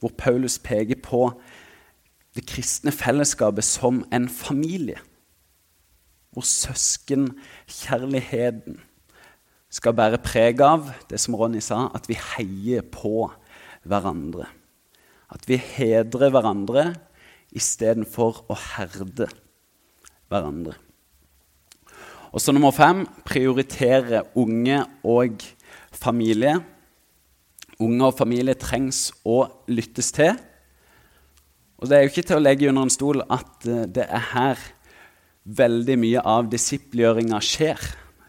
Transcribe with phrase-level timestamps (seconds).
[0.00, 1.40] hvor Paulus peker på
[2.36, 4.98] det kristne fellesskapet som en familie.
[6.32, 8.80] Hvor søskenkjærligheten
[9.72, 13.32] skal bære preg av det som Ronny sa, at vi heier på
[13.88, 14.46] hverandre.
[15.32, 16.94] At vi hedrer hverandre
[17.56, 19.26] istedenfor å herde
[20.28, 20.74] hverandre.
[22.36, 25.40] Og så nummer fem prioritere unge og
[25.94, 26.58] familie.
[27.82, 30.36] Unge og familie trengs å lyttes til.
[31.76, 34.30] Og Det er jo ikke til å legge under en stol at eh, det er
[34.32, 34.62] her
[35.46, 37.82] veldig mye av disippelgjøringa skjer.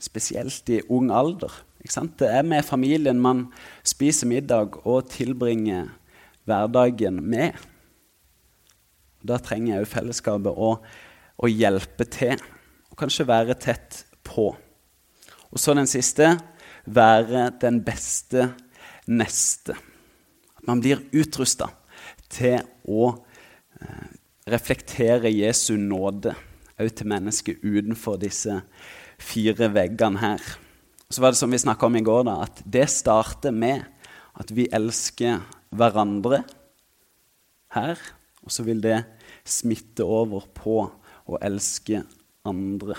[0.03, 1.63] Spesielt i ung alder.
[1.87, 3.45] Det er med familien man
[3.87, 5.87] spiser middag og tilbringer
[6.47, 7.55] hverdagen med.
[9.23, 10.73] Da trenger jeg òg fellesskapet å,
[11.39, 12.35] å hjelpe til,
[12.91, 14.51] og kanskje være tett på.
[15.47, 16.35] Og så den siste
[16.87, 18.51] være den beste
[19.07, 19.75] neste.
[20.57, 21.69] At man blir utrusta
[22.31, 23.09] til å
[23.79, 24.07] eh,
[24.51, 26.35] reflektere Jesu nåde
[26.77, 28.59] òg til mennesker utenfor disse
[29.17, 30.43] fire veggene her.
[31.09, 33.85] Så var det som vi snakka om i går, da, at det starter med
[34.37, 35.39] at vi elsker
[35.73, 36.43] hverandre
[37.73, 38.01] her.
[38.43, 38.99] Og så vil det
[39.47, 40.81] smitte over på
[41.27, 42.03] å elske
[42.47, 42.97] andre.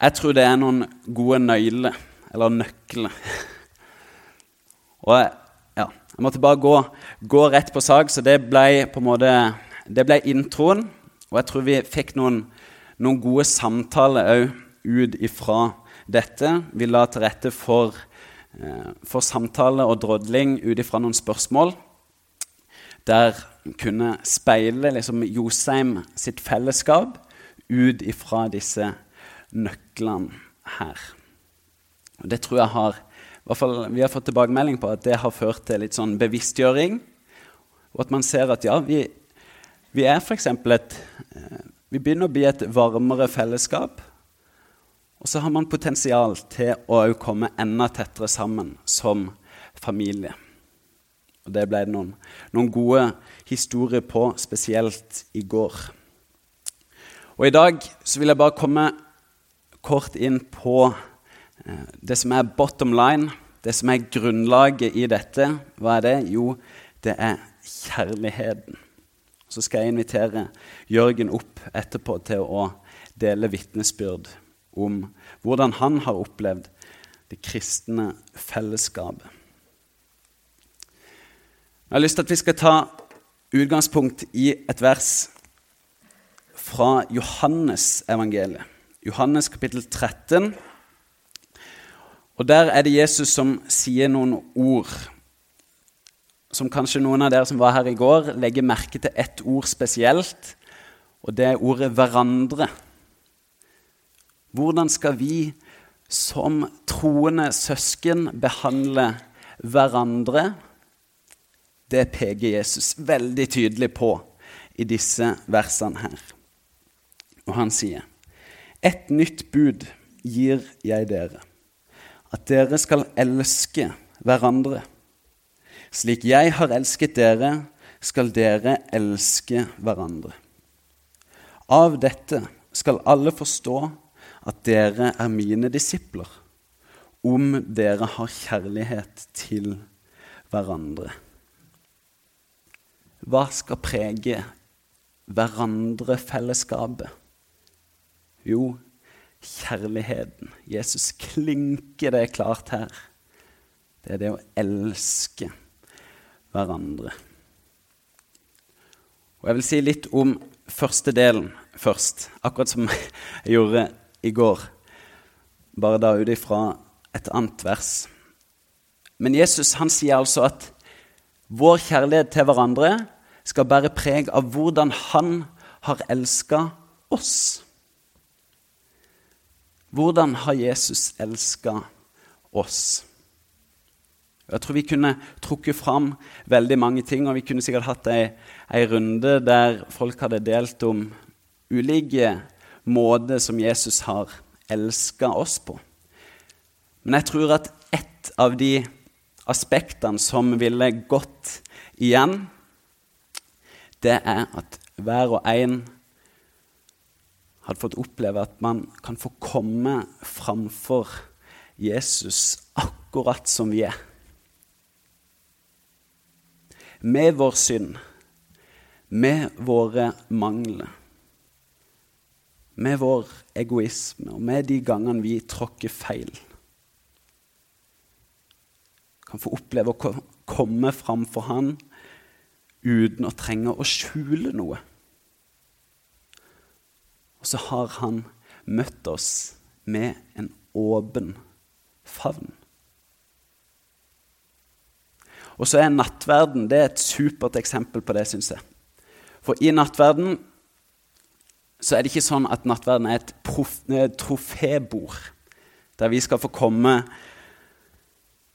[0.00, 1.96] Jeg tror det er noen gode nøyler,
[2.32, 3.16] eller nøkler.
[5.06, 5.16] Og
[5.78, 6.76] ja, jeg måtte bare gå,
[7.22, 9.34] gå, rett på sak, så det ble på en måte
[9.88, 10.84] det ble introen.
[11.30, 12.42] Og jeg tror vi fikk noen,
[13.00, 14.50] noen gode samtaler òg
[14.84, 15.60] ut ifra
[16.10, 16.52] dette.
[16.74, 17.94] Vi la til rette for,
[18.58, 21.74] eh, for samtale og drodling ut ifra noen spørsmål.
[23.06, 23.32] Der
[23.78, 27.18] kunne speile liksom, Josheim sitt fellesskap
[27.70, 28.94] ut ifra disse
[29.52, 30.30] nøklene
[30.78, 30.98] her.
[32.20, 32.96] Og Det tror jeg har
[33.56, 37.00] fall, Vi har fått tilbakemelding på at det har ført til litt sånn bevisstgjøring.
[37.94, 39.02] Og at man ser at ja, vi,
[39.92, 40.46] vi er f.eks.
[40.46, 40.98] et
[41.34, 44.00] eh, Vi begynner å bli et varmere fellesskap.
[45.20, 49.28] Og så har man potensial til å komme enda tettere sammen som
[49.76, 50.32] familie.
[51.44, 52.14] Og det ble det noen,
[52.54, 53.10] noen gode
[53.48, 55.74] historier på, spesielt i går.
[57.40, 58.86] Og i dag så vil jeg bare komme
[59.84, 63.32] kort inn på eh, det som er bottom line,
[63.64, 65.46] det som er grunnlaget i dette.
[65.80, 66.16] Hva er det?
[66.32, 66.54] Jo,
[67.04, 68.78] det er kjærligheten.
[69.50, 70.46] Så skal jeg invitere
[70.88, 72.70] Jørgen opp etterpå til å
[73.20, 74.30] dele vitnesbyrd
[74.78, 75.02] om
[75.42, 76.70] hvordan han har opplevd
[77.30, 79.26] det kristne fellesskapet.
[81.90, 82.74] Jeg har lyst til at vi skal ta
[83.50, 85.28] utgangspunkt i et vers
[86.54, 88.62] fra Johannes evangeliet.
[89.02, 90.54] Johannes kapittel 13.
[92.40, 94.88] Og Der er det Jesus som sier noen ord
[96.50, 99.68] som kanskje noen av dere som var her i går, legger merke til ett ord
[99.70, 100.54] spesielt,
[101.22, 102.70] og det er ordet 'hverandre'.
[104.50, 105.52] Hvordan skal vi
[106.08, 109.20] som troende søsken behandle
[109.62, 110.54] hverandre?
[111.90, 114.20] Det peker Jesus veldig tydelig på
[114.74, 116.18] i disse versene her.
[117.46, 118.02] Og han sier,
[118.82, 119.86] 'Et nytt bud
[120.24, 121.40] gir jeg dere,
[122.34, 123.90] at dere skal elske
[124.24, 124.84] hverandre.'
[125.90, 127.66] 'Slik jeg har elsket dere,
[128.00, 130.36] skal dere elske hverandre.'
[131.70, 132.42] Av dette
[132.74, 133.78] skal alle forstå
[134.50, 136.28] at dere er mine disipler,
[137.26, 139.74] om dere har kjærlighet til
[140.50, 141.12] hverandre.
[143.20, 144.40] Hva skal prege
[145.30, 147.10] hverandre-fellesskapet?
[148.48, 148.72] Jo,
[149.40, 150.50] kjærligheten.
[150.68, 152.92] Jesus klinker det klart her.
[154.04, 155.50] Det er det å elske
[156.54, 157.12] hverandre.
[159.40, 160.34] Og Jeg vil si litt om
[160.68, 161.48] første delen
[161.80, 163.86] først, akkurat som jeg gjorde
[164.22, 164.60] i går.
[165.80, 166.76] Bare da ut ifra
[167.16, 167.92] et annet vers.
[169.20, 170.68] Men Jesus han sier altså at
[171.48, 172.92] vår kjærlighet til hverandre
[173.48, 175.32] skal bære preg av hvordan han
[175.88, 176.68] har elska
[177.12, 177.62] oss.
[179.90, 181.80] Hvordan har Jesus elska
[182.52, 183.04] oss?
[184.50, 185.10] Jeg tror vi kunne
[185.42, 186.12] trukket fram
[186.50, 188.30] veldig mange ting, og vi kunne sikkert hatt ei,
[188.70, 191.08] ei runde der folk hadde delt om
[191.70, 192.36] ulike
[192.86, 194.30] måter som Jesus har
[194.70, 195.78] elska oss på.
[197.02, 198.84] Men jeg tror at ett av de
[199.50, 201.60] aspektene som ville gått
[201.98, 202.44] igjen,
[204.02, 205.80] det er at hver og en
[207.70, 211.08] hadde fått oppleve at man kan få komme framfor
[211.80, 213.96] Jesus akkurat som vi er.
[217.00, 217.98] med vår synd,
[219.08, 220.88] med våre mangler,
[222.74, 226.30] med vår egoisme og med de gangene vi tråkker feil.
[229.30, 230.12] Kan få oppleve å
[230.48, 231.74] komme framfor Han
[232.82, 234.80] uten å trenge å skjule noe.
[237.50, 238.24] Så har Han
[238.70, 241.32] møtt oss med en åpen
[242.06, 242.52] favn.
[245.58, 248.62] Og så er nattverden det er et supert eksempel på det, syns jeg.
[249.44, 250.38] For i nattverden
[251.80, 253.34] så er det ikke sånn at nattverden er et
[254.20, 255.18] trofébord
[256.00, 256.94] der vi skal få komme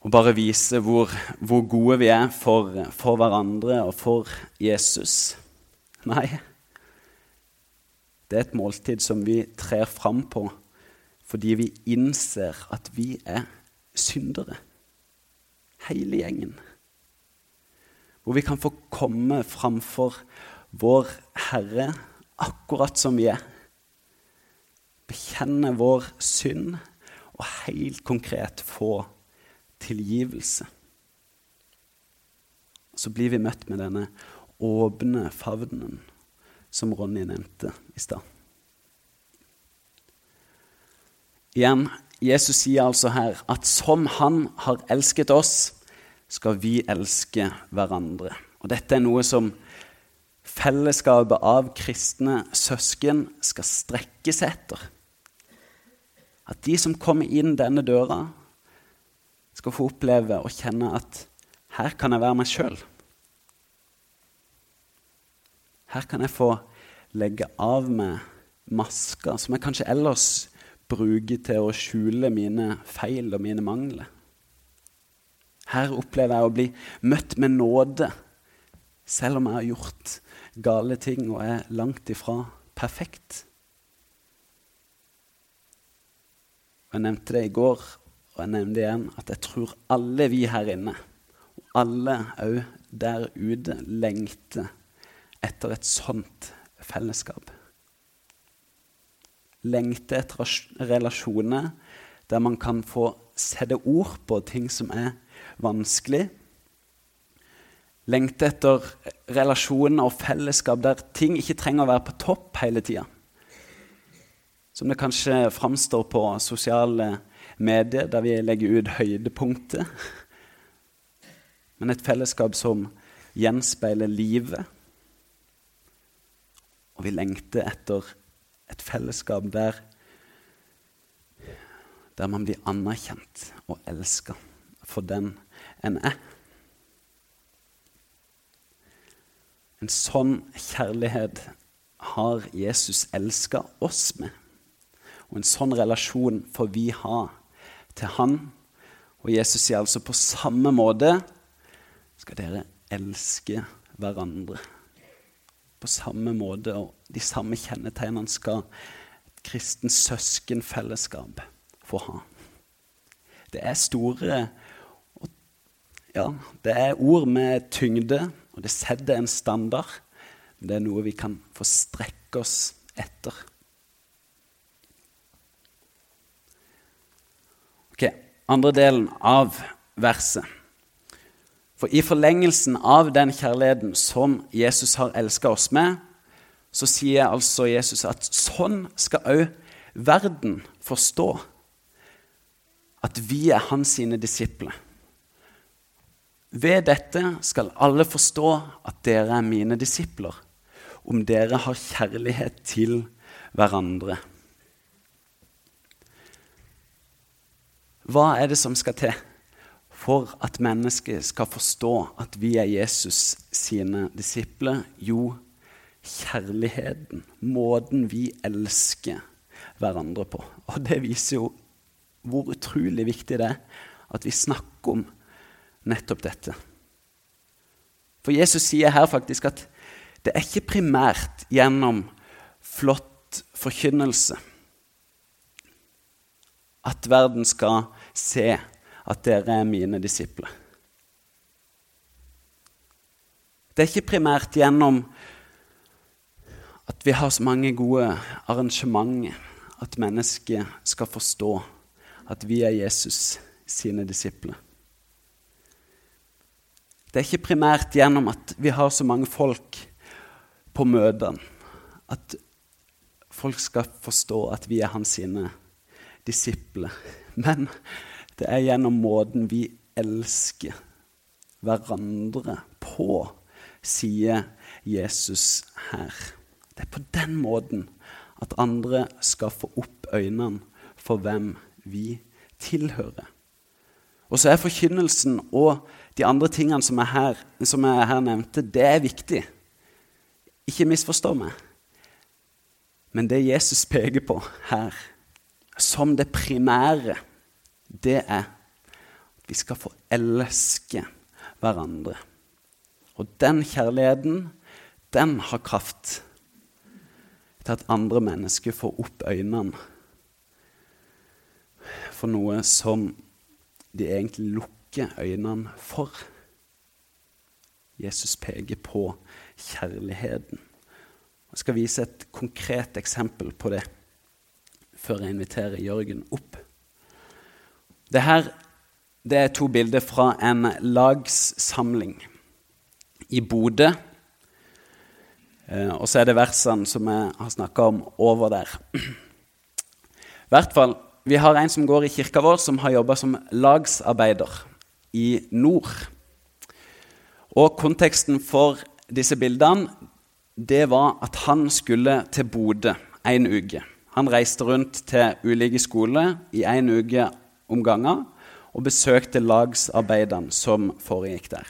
[0.06, 1.10] og bare vise hvor,
[1.42, 4.30] hvor gode vi er for, for, hverandre og for
[4.62, 5.34] Jesus.
[6.06, 6.28] Nei,
[8.30, 10.48] det er et måltid som vi trer fram på
[11.26, 13.48] fordi vi innser at vi er
[13.98, 14.54] syndere,
[15.88, 16.54] hele gjengen
[18.26, 20.16] hvor vi kan få komme framfor
[20.74, 21.06] vår
[21.46, 21.92] Herre
[22.42, 23.38] akkurat som vi er.
[25.06, 26.74] Bekjenne vår synd
[27.36, 29.04] og helt konkret få
[29.78, 30.66] tilgivelse.
[32.98, 34.08] Så blir vi møtt med denne
[34.58, 36.00] åpne favnen
[36.76, 38.20] som Ronny nevnte i stad.
[41.56, 41.86] Igjen,
[42.20, 45.54] Jesus sier altså her at som han har elsket oss,
[46.28, 48.34] skal vi elske hverandre.
[48.60, 49.52] Og dette er noe som
[50.46, 54.82] fellesskapet av kristne søsken skal strekke seg etter.
[56.46, 58.26] At de som kommer inn denne døra,
[59.56, 61.22] skal få oppleve og kjenne at
[61.78, 62.76] her kan jeg være meg sjøl.
[65.96, 66.50] Her kan jeg få
[67.16, 68.20] legge av meg
[68.76, 70.26] masker som jeg kanskje ellers
[70.92, 74.10] bruker til å skjule mine feil og mine mangler.
[75.72, 76.66] Her opplever jeg å bli
[77.08, 78.10] møtt med nåde,
[79.08, 80.14] selv om jeg har gjort
[80.68, 82.42] gale ting og er langt ifra
[82.76, 83.46] perfekt.
[86.92, 87.90] Jeg nevnte det i går,
[88.36, 90.92] og jeg nevnte igjen, at jeg tror alle vi her inne,
[91.56, 94.74] og alle òg der ute, lengter
[95.46, 96.50] etter et sånt
[96.82, 97.50] fellesskap.
[99.66, 100.50] Lengte etter
[100.90, 101.72] relasjoner
[102.30, 105.14] der man kan få sette ord på ting som er
[105.62, 106.26] vanskelig.
[108.10, 108.84] Lengte etter
[109.34, 113.06] relasjoner og fellesskap der ting ikke trenger å være på topp hele tida.
[114.76, 117.16] Som det kanskje framstår på sosiale
[117.56, 119.86] medier, der vi legger ut høydepunktet.
[121.80, 122.86] Men et fellesskap som
[123.36, 124.68] gjenspeiler livet.
[126.96, 128.04] Og vi lengter etter
[128.72, 129.78] et fellesskap der,
[132.16, 134.34] der man blir anerkjent og elska
[134.86, 135.34] for den
[135.84, 136.16] en er.
[139.82, 141.42] En sånn kjærlighet
[142.14, 144.30] har Jesus elska oss med.
[145.28, 147.26] Og en sånn relasjon får vi ha
[147.98, 148.38] til Han.
[149.24, 151.18] Og Jesus sier altså på samme måte
[152.16, 152.64] skal dere
[152.94, 153.64] elske
[153.98, 154.60] hverandre.
[155.86, 158.64] På samme måte og de samme kjennetegnene skal
[159.28, 161.44] et kristent søskenfellesskap
[161.86, 162.16] få ha.
[163.54, 164.40] Det er store
[166.16, 166.24] ja,
[166.66, 168.18] det er ord med tyngde,
[168.56, 169.94] og det setter en standard.
[170.58, 172.58] Men det er noe vi kan få strekke oss
[172.98, 173.38] etter.
[177.94, 178.08] Ok,
[178.50, 179.62] Andre delen av
[179.94, 180.55] verset.
[181.76, 185.98] For i forlengelsen av den kjærligheten som Jesus har elska oss med,
[186.72, 189.44] så sier altså Jesus at sånn skal òg
[189.96, 191.28] verden forstå
[193.06, 194.72] at vi er hans sine disipler.
[196.56, 198.50] Ved dette skal alle forstå
[198.88, 200.32] at dere er mine disipler,
[201.04, 203.02] om dere har kjærlighet til
[203.56, 204.16] hverandre.
[208.06, 209.25] Hva er det som skal til
[210.06, 214.84] for at mennesket skal forstå at vi er Jesus sine disipler?
[215.02, 215.34] Jo,
[216.06, 219.24] kjærligheten, måten vi elsker
[219.80, 220.44] hverandre på.
[220.70, 221.50] Og det viser jo
[222.26, 223.58] hvor utrolig viktig det er
[224.14, 225.04] at vi snakker om
[225.90, 226.54] nettopp dette.
[228.22, 229.66] For Jesus sier her faktisk at
[230.26, 232.04] det er ikke primært gjennom
[232.62, 234.38] flott forkynnelse
[236.86, 238.54] at verden skal se
[239.06, 240.50] at dere er mine disipler.
[243.76, 245.02] Det er ikke primært gjennom
[246.86, 248.08] at vi har så mange gode
[248.48, 249.36] arrangementer
[249.82, 251.50] at mennesket skal forstå
[252.32, 253.36] at vi er Jesus
[253.66, 254.56] sine disipler.
[257.12, 259.78] Det er ikke primært gjennom at vi har så mange folk
[260.76, 261.40] på møtene,
[262.12, 262.36] at
[263.32, 265.50] folk skal forstå at vi er hans sine
[266.26, 266.92] disipler.
[267.36, 267.68] Men
[268.38, 269.66] det er gjennom måten vi
[269.96, 270.76] elsker
[271.64, 273.24] hverandre på,
[273.82, 274.44] sier
[274.84, 276.12] Jesus her.
[276.76, 277.86] Det er på den måten
[278.42, 280.60] at andre skal få opp øynene
[281.00, 282.20] for hvem vi
[282.60, 283.24] tilhører.
[284.28, 285.86] Og så er forkynnelsen og
[286.18, 289.42] de andre tingene som jeg her, som jeg her nevnte, det er viktig.
[290.66, 291.52] Ikke misforstå meg.
[293.14, 294.40] Men det Jesus peker på
[294.70, 294.92] her,
[295.78, 297.14] som det primære,
[298.04, 301.04] det er at vi skal få elske
[301.62, 302.16] hverandre.
[303.16, 304.48] Og den kjærligheten,
[305.14, 306.20] den har kraft
[307.64, 309.74] til at andre mennesker får opp øynene
[312.16, 313.08] for noe som
[313.96, 316.10] de egentlig lukker øynene for.
[318.00, 319.08] Jesus peker på
[319.56, 320.60] kjærligheten.
[321.52, 323.84] Jeg skal vise et konkret eksempel på det
[324.96, 326.58] før jeg inviterer Jørgen opp.
[328.12, 328.52] Dette
[329.26, 332.14] det er to bilder fra en lagssamling
[333.34, 333.88] i Bodø.
[335.66, 338.70] Eh, og så er det versene som jeg har snakka om, over der.
[338.94, 340.94] I hvert fall
[341.26, 344.52] vi har en som går i kirka vår, som har jobba som lagsarbeider
[345.12, 345.90] i nord.
[347.50, 348.78] Og konteksten for
[349.10, 349.90] disse bildene
[350.56, 352.94] det var at han skulle til Bodø
[353.26, 353.82] en uke.
[354.14, 357.26] Han reiste rundt til ulike skoler i en uke
[357.68, 358.24] om gangen
[358.76, 361.66] og besøkte lagsarbeidene som foregikk der.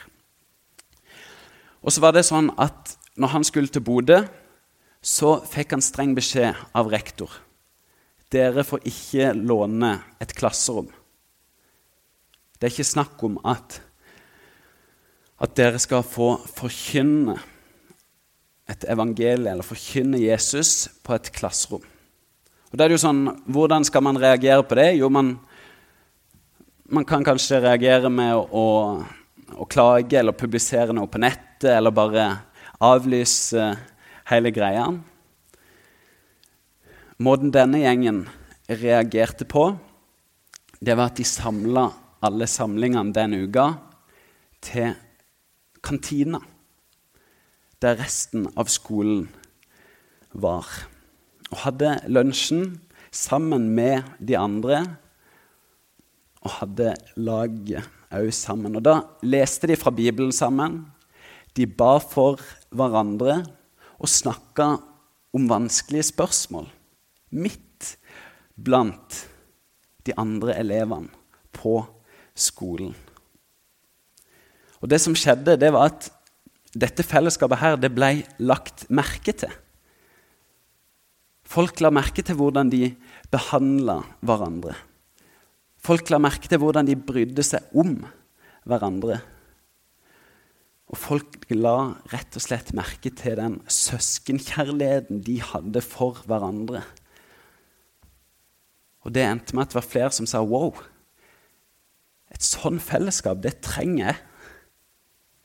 [1.82, 4.24] Og så var det sånn at når han skulle til Bodø,
[5.00, 7.30] så fikk han streng beskjed av rektor
[8.32, 10.88] dere får ikke låne et klasserom.
[12.56, 13.80] Det er ikke snakk om at,
[15.42, 17.36] at dere skal få forkynne
[18.66, 21.84] et evangelie eller forkynne Jesus på et klasserom.
[22.72, 24.96] Og det er jo sånn, Hvordan skal man reagere på det?
[24.98, 25.36] Jo, man,
[26.88, 28.66] man kan kanskje reagere med å, å,
[29.56, 32.26] å, klage eller publisere noe på nettet eller bare
[32.84, 33.70] avlyse
[34.30, 34.86] hele greia.
[37.22, 38.26] Måten denne gjengen
[38.68, 39.70] reagerte på,
[40.78, 41.88] det var at de samla
[42.26, 43.70] alle samlingene den uka
[44.64, 44.92] til
[45.82, 46.40] kantina,
[47.82, 49.26] der resten av skolen
[50.32, 50.66] var.
[51.50, 52.78] Og hadde lunsjen
[53.14, 54.84] sammen med de andre
[56.46, 58.78] og hadde laget òg sammen.
[58.78, 60.84] Og da leste de fra Bibelen sammen.
[61.56, 63.40] De ba for hverandre
[63.96, 64.76] og snakka
[65.36, 66.68] om vanskelige spørsmål
[67.36, 67.96] midt
[68.56, 69.24] blant
[70.06, 71.10] de andre elevene
[71.56, 71.80] på
[72.36, 72.94] skolen.
[74.80, 76.10] Og Det som skjedde, det var at
[76.76, 79.50] dette fellesskapet her, det ble lagt merke til.
[81.46, 82.92] Folk la merke til hvordan de
[83.32, 84.76] behandla hverandre.
[85.86, 88.00] Folk la merke til hvordan de brydde seg om
[88.66, 89.20] hverandre.
[90.90, 91.76] Og folk la
[92.10, 96.82] rett og slett merke til den søskenkjærligheten de hadde for hverandre.
[99.06, 100.74] Og det endte med at det var flere som sa wow.
[102.34, 104.22] Et sånn fellesskap, det trenger jeg.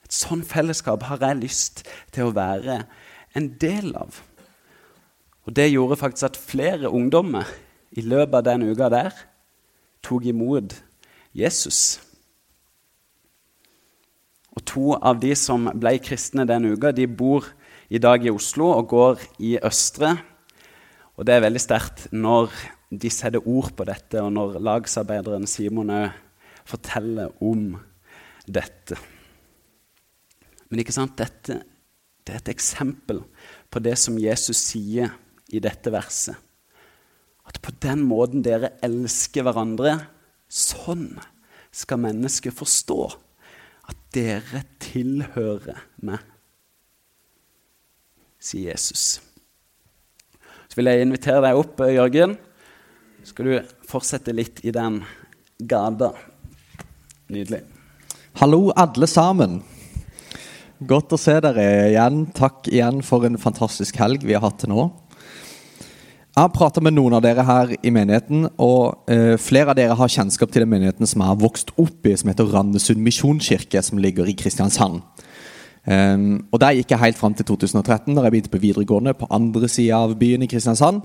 [0.07, 1.83] Et sånn fellesskap har jeg lyst
[2.13, 2.81] til å være
[3.37, 4.23] en del av.
[5.45, 7.45] Og det gjorde faktisk at flere ungdommer
[7.93, 9.27] i løpet av den uka der
[10.05, 10.75] tok imot
[11.37, 11.99] Jesus.
[14.51, 17.47] Og to av de som ble kristne den uka, de bor
[17.91, 20.15] i dag i Oslo og går i Østre.
[21.15, 22.51] Og det er veldig sterkt når
[22.91, 25.93] de setter ord på dette, og når lagsarbeideren Simon
[26.67, 27.77] forteller om
[28.47, 28.97] dette.
[30.67, 31.61] Men ikke sant, dette
[32.21, 33.23] det er et eksempel
[33.73, 35.09] på det som Jesus sier
[35.51, 36.37] i dette verset.
[37.51, 39.97] At på den måten dere elsker hverandre,
[40.47, 41.19] sånn
[41.71, 43.01] skal mennesket forstå
[43.91, 46.23] at dere tilhører meg,
[48.41, 49.19] sier Jesus.
[50.71, 52.37] Så vil jeg invitere deg opp, Jørgen
[53.27, 55.01] skal du fortsette litt i den
[55.59, 56.13] gata.
[57.31, 57.61] Nydelig.
[58.39, 59.59] Hallo, alle sammen.
[60.87, 62.23] Godt å se dere igjen.
[62.33, 64.87] Takk igjen for en fantastisk helg vi har hatt til nå.
[66.31, 69.97] Jeg har prata med noen av dere her i menigheten, og eh, flere av dere
[69.99, 73.81] har kjennskap til den menigheten som jeg har vokst opp i, som heter Randesund misjonskirke,
[73.83, 75.01] som ligger i Kristiansand.
[75.83, 79.27] Um, og Der gikk jeg helt fram til 2013, da jeg begynte på videregående på
[79.33, 81.01] andre sida av byen i Kristiansand.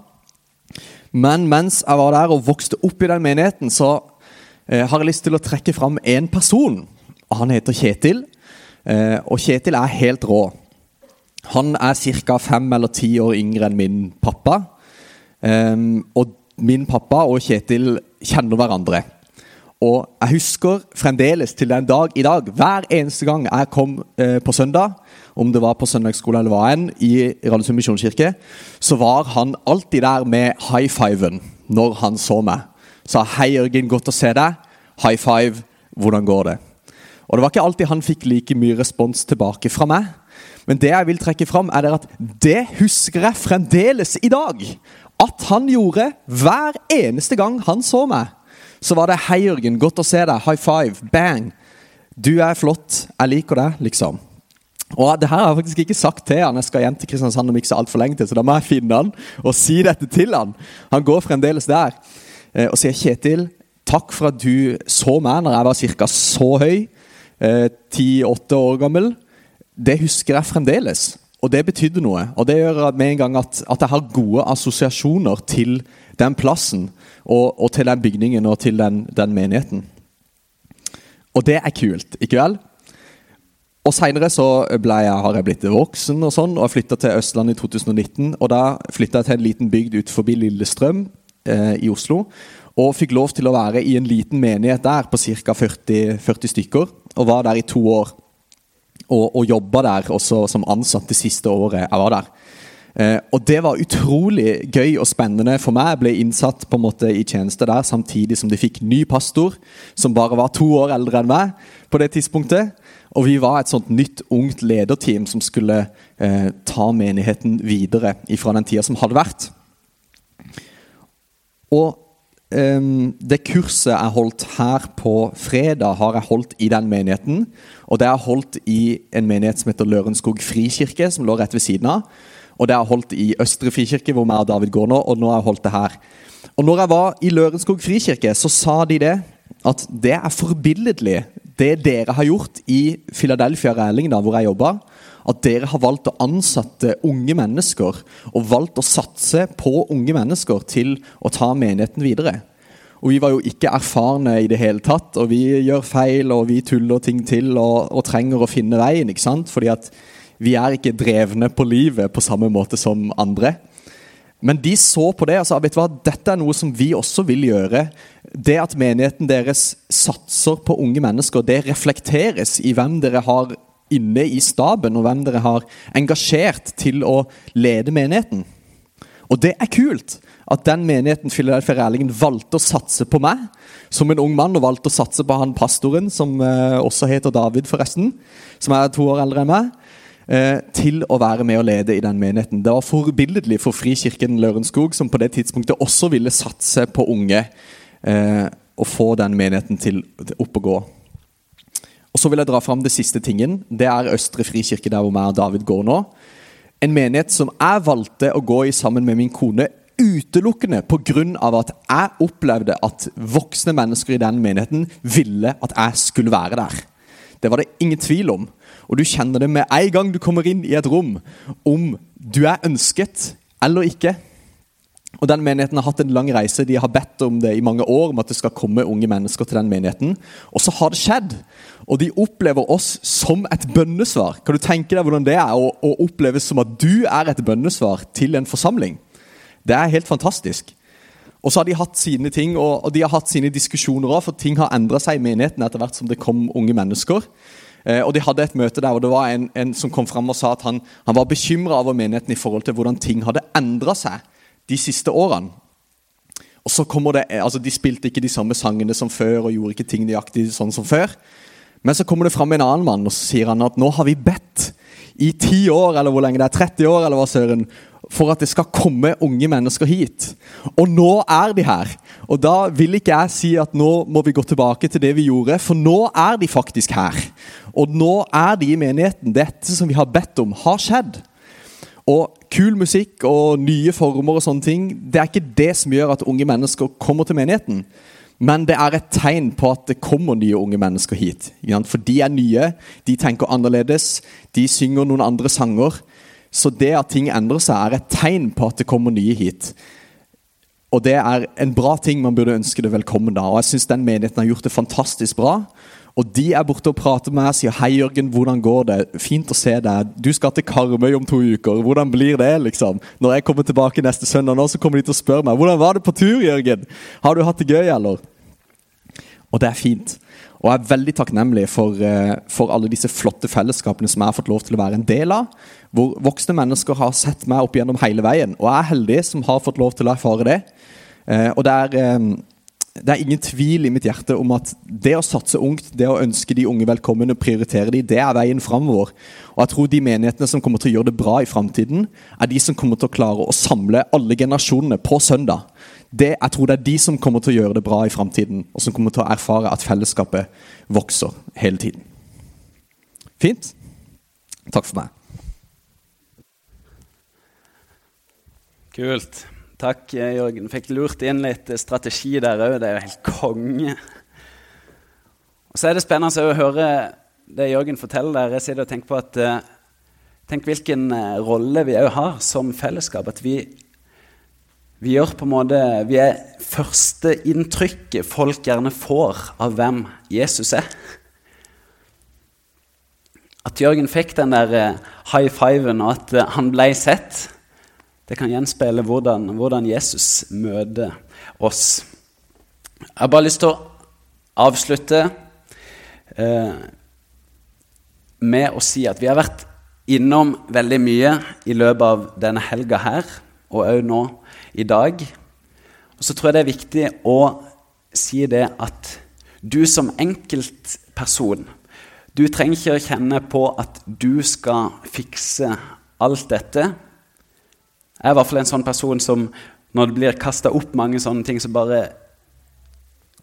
[1.11, 3.97] Men mens jeg var der og vokste opp i den menigheten, så
[4.69, 6.85] eh, har jeg lyst til å trekke fram én person.
[7.27, 8.23] Og han heter Kjetil.
[8.87, 10.45] Eh, og Kjetil er helt rå.
[11.57, 12.39] Han er ca.
[12.39, 14.76] fem eller ti år yngre enn min pappa.
[15.47, 19.03] Um, og min pappa og Kjetil kjenner hverandre.
[19.85, 24.39] Og jeg husker fremdeles til den dag i dag, hver eneste gang jeg kom eh,
[24.41, 24.95] på søndag,
[25.37, 28.33] om det var på søndagsskole eller hva enn, i Randesund misjonskirke,
[28.81, 32.65] så var han alltid der med high fiven når han så meg.
[33.05, 34.57] Sa 'Hei, Jørgen, godt å se deg'.
[35.05, 35.63] High five.
[35.97, 36.59] Hvordan går det?
[37.29, 40.07] Og Det var ikke alltid han fikk like mye respons tilbake fra meg.
[40.67, 44.79] Men det jeg vil trekke fram, er at det husker jeg fremdeles i dag.
[45.23, 48.35] At han gjorde hver eneste gang han så meg
[48.81, 49.79] så var det 'Hei, Jørgen.
[49.79, 50.43] Godt å se deg.
[50.45, 51.09] High five.
[51.13, 51.53] Bang.
[52.17, 53.09] Du er flott.
[53.21, 54.19] Jeg liker deg', liksom.
[54.97, 56.55] Og det her har jeg faktisk ikke sagt til han.
[56.55, 58.63] Jeg skal hjem til Kristiansand om ikke så altfor lenge til, så da må jeg
[58.63, 60.55] finne han og si dette til han.
[60.93, 61.91] Han går fremdeles der
[62.55, 63.49] eh, og sier 'Kjetil,
[63.87, 66.07] takk for at du så meg når jeg var ca.
[66.07, 66.89] så høy,
[67.41, 69.17] eh, ti-åtte år gammel'.
[69.77, 71.19] Det husker jeg fremdeles.
[71.47, 72.25] Og det betydde noe.
[72.35, 75.79] Og det gjør med en gang at, at jeg har gode assosiasjoner til
[76.19, 76.89] den plassen
[77.23, 79.85] og, og, til den bygningen og til den, den, menigheten.
[81.37, 82.59] Og det er kult, ikke vel?
[83.87, 88.35] Og Seinere har jeg blitt voksen og sånn, og flytta til Østlandet i 2019.
[88.41, 91.07] og Da flytta jeg til en liten bygd ut forbi Lillestrøm
[91.47, 92.25] eh, i Oslo.
[92.77, 95.55] Og fikk lov til å være i en liten menighet der på ca.
[95.55, 96.91] 40, 40, stykker.
[97.15, 98.11] Og var der i to år.
[99.07, 102.31] Og, og jobba der også som ansatt det siste året jeg var der.
[102.97, 105.93] Eh, og det var utrolig gøy og spennende for meg.
[105.93, 109.59] Jeg ble innsatt på en måte i tjeneste der samtidig som de fikk ny pastor,
[109.95, 111.53] som bare var to år eldre enn meg
[111.93, 112.73] på det tidspunktet.
[113.17, 115.83] Og vi var et sånt nytt, ungt lederteam som skulle
[116.17, 119.51] eh, ta menigheten videre fra den tida som hadde vært.
[121.77, 122.06] Og
[122.47, 127.47] det kurset jeg holdt her på fredag, har jeg holdt i den menigheten.
[127.87, 131.55] Og det har jeg holdt i en menighet som heter Lørenskog frikirke, som lå rett
[131.57, 132.07] ved siden av.
[132.57, 135.19] Og det har jeg holdt i Østre frikirke, hvor jeg og David går nå, og
[135.19, 135.97] nå har jeg holdt det her.
[136.57, 139.17] Og når jeg var i Lørenskog frikirke, så sa de det,
[139.67, 141.25] at det er forbilledlig,
[141.59, 144.77] det dere har gjort i Philadelphia Ræling, da, hvor jeg jobba.
[145.27, 150.63] At dere har valgt å ansette unge mennesker, og valgt å satse på unge mennesker
[150.71, 152.41] til å ta menigheten videre.
[153.03, 156.49] Og vi var jo ikke erfarne i det hele tatt, og vi gjør feil, og
[156.49, 159.11] vi tuller ting til og, og trenger å finne veien.
[159.13, 159.53] ikke sant?
[159.53, 159.91] Fordi at
[160.43, 163.57] vi er ikke drevne på livet på samme måte som andre.
[164.41, 166.91] Men de så på det og sa vet du hva, dette er noe som vi
[166.97, 167.87] også vil gjøre.
[168.37, 173.57] Det at menigheten deres satser på unge mennesker, det reflekteres i hvem dere har
[173.93, 178.45] inne i staben, og hvem dere har engasjert til å lede menigheten.
[179.31, 183.41] Og det er kult at den menigheten Philadelphia Rælingen valgte å satse på meg
[183.91, 187.35] som en ung mann, og valgte å satse på han pastoren, som eh, også heter
[187.35, 188.13] David, forresten,
[188.63, 189.73] som er to år eldre enn meg.
[190.27, 192.63] Eh, til å være med og lede i den menigheten.
[192.67, 197.45] Det var forbilledlig for Frikirken Lørenskog, som på det tidspunktet også ville satse på unge
[198.03, 200.03] eh, og få den menigheten til
[200.35, 200.81] å gå.
[202.17, 203.59] Og Så vil jeg dra fram det siste tingen.
[203.69, 205.97] Det er Østre frikirke, der hvor jeg og David går nå.
[206.81, 209.67] En menighet som jeg valgte å gå i sammen med min kone
[210.01, 211.59] utelukkende pga.
[211.61, 216.73] at jeg opplevde at voksne mennesker i den menigheten ville at jeg skulle være der.
[217.43, 218.49] Det var det ingen tvil om.
[218.89, 221.21] Og du kjenner det med en gang du kommer inn i et rom,
[221.67, 224.17] om du er ønsket eller ikke.
[225.21, 226.67] Og den Menigheten har hatt en lang reise.
[226.69, 229.49] De har bedt om det i mange år, om at det skal komme unge mennesker
[229.49, 230.17] til den menigheten.
[230.53, 231.37] Og så har det skjedd.
[231.87, 234.43] Og de opplever oss som et bønnesvar.
[234.45, 237.45] Kan du tenke deg hvordan det er å, å oppleves som at du er et
[237.45, 238.99] bønnesvar til en forsamling?
[239.67, 240.75] Det er helt fantastisk.
[241.43, 244.37] Og så har de hatt sine ting, og, de har hatt sine diskusjoner òg, for
[244.37, 247.23] ting har endra seg i menigheten etter hvert som det kom unge mennesker.
[247.87, 250.33] Eh, og De hadde et møte der, og det var en, en som kom fram
[250.33, 253.45] og sa at han, han var bekymra over menigheten i forhold til hvordan ting hadde
[253.57, 254.25] endra seg
[254.71, 255.53] de siste årene.
[256.67, 259.77] Og så kommer det, altså De spilte ikke de samme sangene som før og gjorde
[259.77, 261.13] ikke ting nøyaktig sånn som før.
[261.87, 264.09] Men så kommer det fram en annen mann og så sier han at nå har
[264.09, 264.73] vi bedt
[265.17, 267.63] i ti år, eller hvor lenge det er, 30 år, eller hva søren,
[268.13, 270.29] for at det skal komme unge mennesker hit.
[270.77, 271.95] Og nå er de her.
[272.29, 275.29] Og da vil ikke jeg si at nå må vi gå tilbake til det vi
[275.31, 277.17] gjorde, for nå er de faktisk her.
[277.73, 279.35] Og nå er de i menigheten.
[279.35, 281.19] Dette som vi har bedt om, har skjedd.
[282.07, 286.13] Og kul musikk og nye former og sånne ting, det er ikke det som gjør
[286.15, 287.83] at unge mennesker kommer til menigheten.
[288.39, 291.51] Men det er et tegn på at det kommer nye unge mennesker hit.
[291.89, 292.71] For de er nye,
[293.09, 294.21] de tenker annerledes,
[294.55, 295.99] de synger noen andre sanger.
[296.53, 299.73] Så det at ting endrer seg, er et tegn på at det kommer nye hit.
[300.95, 303.49] Og det er en bra ting man burde ønske det velkommen da.
[303.51, 305.59] Og jeg syns den menigheten har gjort det fantastisk bra.
[306.17, 309.51] Og de er borte og prater med meg sier 'Hei, Jørgen, hvordan går det?' 'Fint
[309.53, 310.07] å se deg.
[310.17, 311.83] Du skal til Karmøy om to uker.
[311.83, 313.01] Hvordan blir det?' liksom?
[313.21, 315.79] Når jeg kommer tilbake neste søndag, nå, så kommer de til å spørre meg 'Hvordan
[315.79, 316.87] var det på tur, Jørgen?
[317.23, 318.19] Har du hatt det gøy, eller?'
[319.53, 320.19] Og det er fint.
[320.61, 324.33] Og jeg er veldig takknemlig for, eh, for, alle disse flotte fellesskapene som jeg har
[324.33, 325.47] fått lov til å være en del av.
[325.93, 328.57] Hvor voksne mennesker har sett meg opp gjennom hele veien.
[328.59, 330.63] Og jeg er heldig som har fått lov til å erfare det.
[331.29, 332.37] Eh, og det er, eh,
[333.03, 336.19] det er ingen tvil i mitt hjerte om at det å satse ungt, det å
[336.23, 339.13] ønske de unge velkommen og prioritere de, det er veien framover.
[339.57, 342.07] Og jeg tror de menighetene som kommer til å gjøre det bra i framtiden,
[342.41, 345.67] er de som kommer til å klare å samle alle generasjonene på søndag
[346.11, 348.65] det, jeg tror det er de som kommer til å gjøre det bra i framtiden,
[348.73, 350.53] og som kommer til å erfare at fellesskapet
[350.89, 352.05] vokser hele tiden.
[353.43, 353.75] Fint?
[354.73, 355.13] Takk for meg.
[358.97, 359.45] Kult.
[359.77, 360.71] Takk, Jørgen.
[360.73, 362.79] Fikk lurt inn litt strategi der òg.
[362.81, 363.97] Det er jo helt konge.
[365.69, 366.87] Og Så er det spennende å høre
[367.47, 368.57] det Jørgen forteller der.
[368.57, 369.57] Jeg sitter og tenker på at uh,
[370.47, 373.29] Tenk hvilken uh, rolle vi òg har som fellesskap.
[373.29, 373.59] At vi
[374.97, 380.87] vi gjør på en måte, vi er førsteinntrykket folk gjerne får av hvem Jesus er.
[383.69, 385.03] At Jørgen fikk den der eh,
[385.35, 387.43] high fiven, og at eh, han ble sett,
[388.27, 391.15] det kan gjenspeile hvordan, hvordan Jesus møter
[391.63, 392.03] oss.
[392.99, 393.79] Jeg har bare lyst til å
[394.67, 395.21] avslutte
[396.35, 396.75] eh,
[398.43, 399.67] med å si at vi har vært
[400.11, 401.33] innom veldig mye
[401.67, 403.31] i løpet av denne helga her,
[403.71, 404.21] og òg nå
[404.79, 405.23] i dag.
[406.17, 407.39] Og så tror jeg det er viktig å
[408.17, 409.17] si det at
[409.61, 411.67] du som enkeltperson
[412.37, 415.71] Du trenger ikke å kjenne på at du skal fikse
[416.21, 416.91] alt dette.
[418.17, 419.49] Jeg er i hvert fall en sånn person som
[419.97, 422.01] når det blir kasta opp mange sånne ting, så bare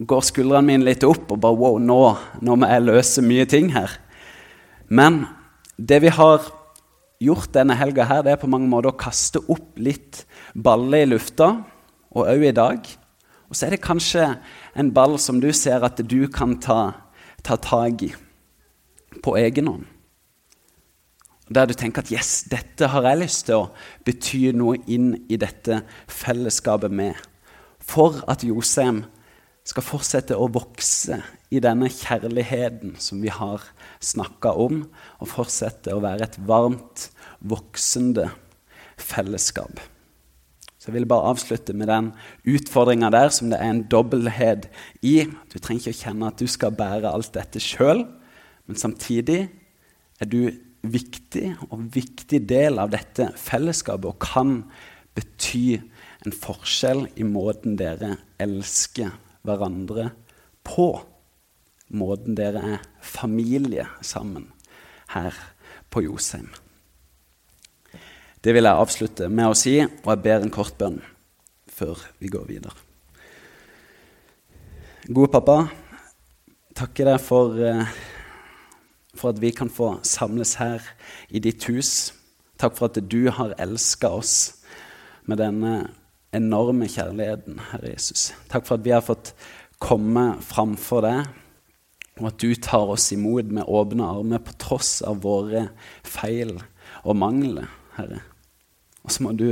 [0.02, 2.00] går skuldrene mine litt opp og bare Wow, nå,
[2.42, 3.94] nå må jeg løse mye ting her.
[4.90, 5.24] Men
[5.78, 6.50] det vi har
[7.24, 11.12] gjort denne helga her, det er på mange måter å kaste opp litt baller i
[11.14, 11.54] lufta,
[12.14, 12.90] og òg i dag.
[13.50, 14.28] Og så er det kanskje
[14.78, 16.94] en ball som du ser at du kan ta,
[17.46, 18.14] ta tak i
[19.24, 19.93] på egen hånd.
[21.54, 23.72] Der du tenker at 'yes, dette har jeg lyst til å
[24.06, 27.20] bety noe inn i dette fellesskapet med'.
[27.80, 29.04] For at Josem
[29.64, 33.62] skal fortsette å vokse i denne kjærligheten som vi har
[34.02, 34.90] snakka om,
[35.20, 38.32] og fortsette å være et varmt, voksende
[38.98, 39.80] fellesskap.
[40.80, 42.12] Så jeg vil bare avslutte med den
[42.44, 44.68] utfordringa der som det er en dobbelthet
[45.02, 45.30] i.
[45.54, 48.08] Du trenger ikke å kjenne at du skal bære alt dette sjøl,
[48.66, 49.50] men samtidig
[50.20, 50.52] er du
[50.84, 54.58] viktig og viktig del av dette fellesskapet og kan
[55.16, 55.80] bety
[56.26, 59.14] en forskjell i måten dere elsker
[59.48, 60.10] hverandre
[60.68, 60.90] på.
[61.94, 64.50] Måten dere er familie sammen
[65.14, 65.36] her
[65.94, 66.50] på Josheim.
[68.44, 70.98] Det vil jeg avslutte med å si, og jeg ber en kort bønn
[71.72, 72.76] før vi går videre.
[75.04, 75.58] Gode pappa,
[76.76, 77.88] takker deg for, eh,
[79.18, 80.84] for at vi kan få samles her
[81.30, 82.14] i ditt hus.
[82.60, 84.36] Takk for at du har elska oss
[85.30, 85.74] med denne
[86.34, 88.32] enorme kjærligheten, Herre Jesus.
[88.50, 89.34] Takk for at vi har fått
[89.84, 91.30] komme framfor deg,
[92.22, 95.68] og at du tar oss imot med åpne armer på tross av våre
[96.06, 96.60] feil
[97.04, 98.22] og mangler, Herre.
[99.04, 99.50] Og så må du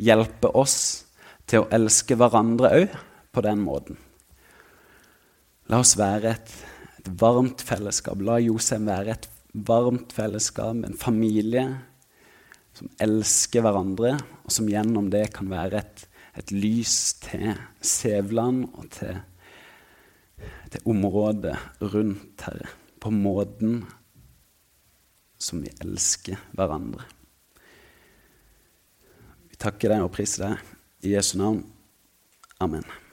[0.00, 1.04] hjelpe oss
[1.50, 2.94] til å elske hverandre òg
[3.34, 3.98] på den måten.
[5.68, 6.54] La oss være et,
[7.04, 8.20] et varmt fellesskap.
[8.24, 11.66] La Josef være et varmt fellesskap, en familie
[12.74, 16.06] som elsker hverandre, og som gjennom det kan være et,
[16.40, 17.52] et lys til
[17.84, 19.20] Sævland og til,
[20.72, 23.84] til området rundt her, på måten
[25.38, 27.04] som vi elsker hverandre
[29.50, 30.74] Vi takker deg og priser deg.
[31.04, 31.60] I Jesu navn.
[32.64, 33.03] Amen.